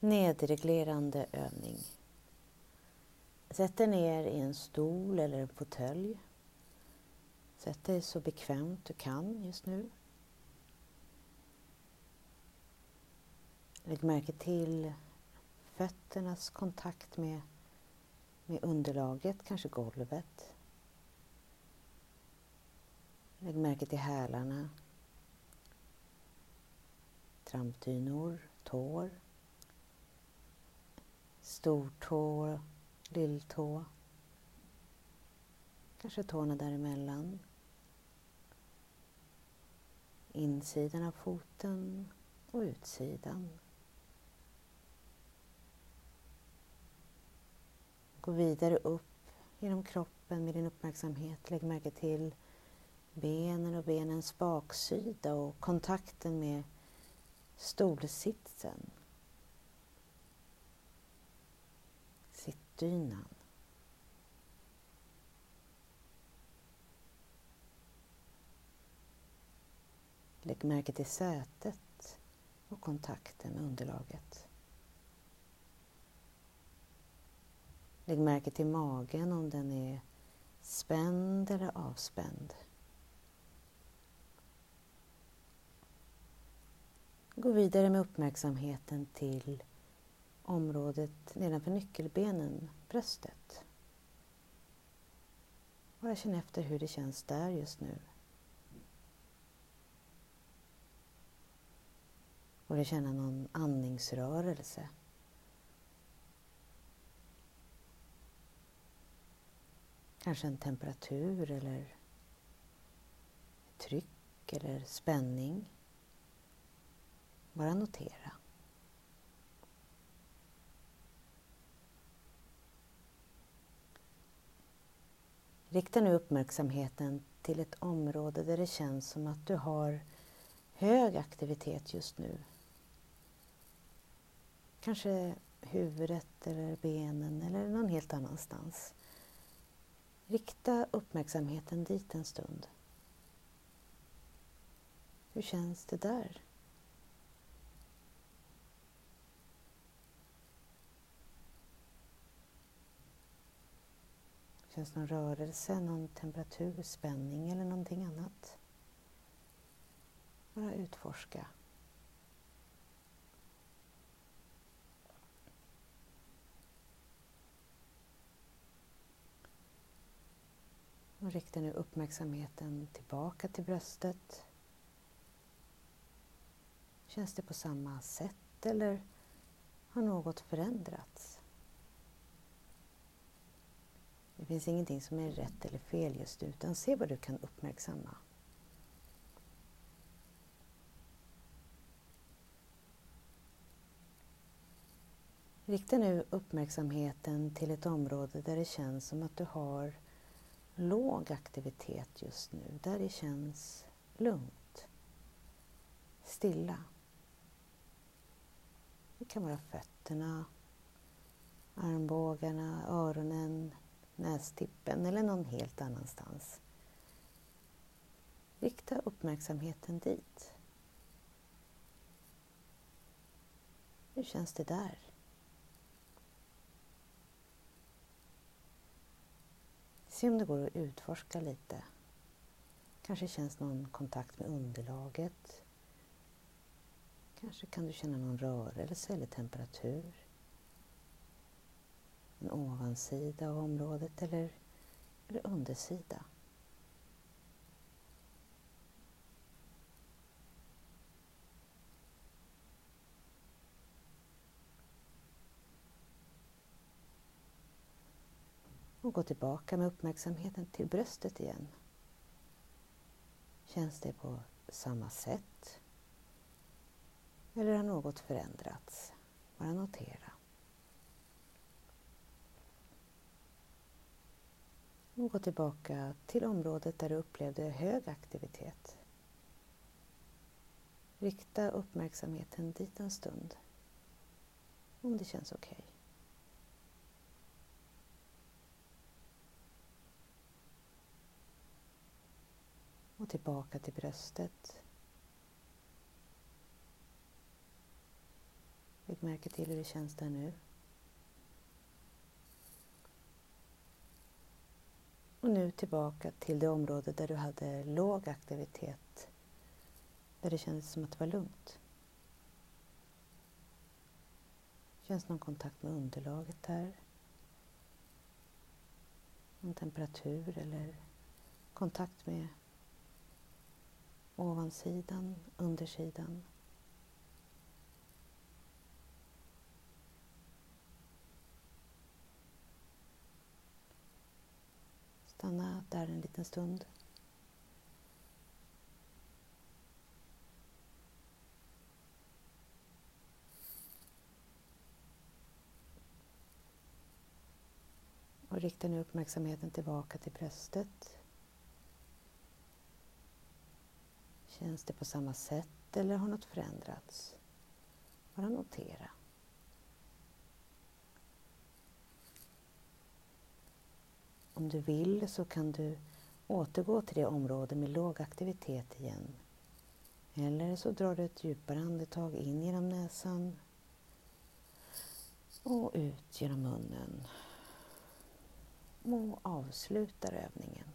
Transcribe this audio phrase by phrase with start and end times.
[0.00, 1.78] nedreglerande övning.
[3.50, 6.18] Sätt dig ner i en stol eller en fåtölj.
[7.56, 9.90] Sätt dig så bekvämt du kan just nu.
[13.84, 14.92] Lägg märke till
[15.74, 17.40] fötternas kontakt med,
[18.46, 20.54] med underlaget, kanske golvet.
[23.38, 24.68] Lägg märke till hälarna,
[27.44, 29.10] trampdynor, tår,
[31.46, 32.58] stortå,
[33.08, 33.84] lilltå,
[35.98, 37.38] kanske tårna däremellan,
[40.32, 42.08] insidan av foten
[42.50, 43.48] och utsidan.
[48.20, 51.50] Gå vidare upp genom kroppen med din uppmärksamhet.
[51.50, 52.34] Lägg märke till
[53.12, 56.62] benen och benens baksida och kontakten med
[57.56, 58.90] stolsitsen.
[62.76, 63.28] Nattdynan.
[70.42, 72.18] Lägg märke till sätet
[72.68, 74.46] och kontakten med underlaget.
[78.04, 80.00] Lägg märke till magen om den är
[80.62, 82.54] spänd eller avspänd.
[87.34, 89.62] Gå vidare med uppmärksamheten till
[90.46, 93.64] området nedanför nyckelbenen, bröstet.
[96.00, 97.98] Bara känn efter hur det känns där just nu.
[102.66, 104.88] Går det att känna någon andningsrörelse?
[110.18, 111.96] Kanske en temperatur eller
[113.78, 115.70] tryck eller spänning.
[117.52, 118.32] Bara notera.
[125.76, 130.00] Rikta nu uppmärksamheten till ett område där det känns som att du har
[130.72, 132.38] hög aktivitet just nu.
[134.80, 138.94] Kanske huvudet eller benen eller någon helt annanstans.
[140.26, 142.66] Rikta uppmärksamheten dit en stund.
[145.32, 146.40] Hur känns det där?
[154.76, 158.58] Känns någon rörelse, någon temperatur, spänning eller någonting annat?
[160.54, 161.46] Bara utforska.
[171.18, 174.44] Och rikta nu uppmärksamheten tillbaka till bröstet.
[177.06, 179.02] Känns det på samma sätt eller
[179.88, 181.35] har något förändrats?
[184.36, 187.38] Det finns ingenting som är rätt eller fel just nu, utan se vad du kan
[187.38, 188.16] uppmärksamma.
[195.68, 199.94] Rikta nu uppmärksamheten till ett område där det känns som att du har
[200.74, 203.86] låg aktivitet just nu, där det känns
[204.16, 204.86] lugnt,
[206.24, 206.84] stilla.
[209.18, 210.44] Det kan vara fötterna,
[211.74, 213.74] armbågarna, öronen,
[214.16, 216.60] nästippen eller någon helt annanstans.
[218.60, 220.54] Rikta uppmärksamheten dit.
[224.14, 224.98] Hur känns det där?
[230.08, 231.84] Se om det går att utforska lite.
[233.02, 235.62] Kanske känns någon kontakt med underlaget.
[237.40, 240.14] Kanske kan du känna någon rörelse eller temperatur.
[242.38, 244.52] En ovansida av området eller,
[245.28, 246.24] eller undersida.
[259.00, 261.68] Och gå tillbaka med uppmärksamheten till bröstet igen.
[263.64, 265.80] Känns det på samma sätt?
[267.54, 269.12] Eller har något förändrats?
[269.58, 270.35] Bara notera.
[275.16, 278.96] Och gå tillbaka till området där du upplevde hög aktivitet.
[281.18, 283.54] Rikta uppmärksamheten dit en stund.
[285.00, 285.78] Om det känns okej.
[285.78, 285.96] Okay.
[293.16, 294.76] och tillbaka till bröstet.
[299.06, 300.52] Lägg märke till hur det känns där nu.
[305.40, 309.28] Och nu tillbaka till det område där du hade låg aktivitet.
[310.40, 311.78] Där det kändes som att det var lugnt.
[315.02, 316.92] Känns någon kontakt med underlaget här?
[319.60, 320.96] Någon temperatur eller
[321.74, 322.48] kontakt med
[324.36, 326.42] ovansidan, undersidan?
[335.46, 336.84] Stanna där en liten stund.
[348.48, 351.18] Och rikta nu uppmärksamheten tillbaka till bröstet.
[354.48, 357.34] Känns det på samma sätt eller har något förändrats?
[358.34, 359.15] Bara notera.
[364.56, 365.98] Om du vill så kan du
[366.46, 369.34] återgå till det område med låg aktivitet igen.
[370.34, 373.58] Eller så drar du ett djupare andetag in genom näsan
[375.62, 377.22] och ut genom munnen.
[379.02, 380.88] Och avslutar övningen.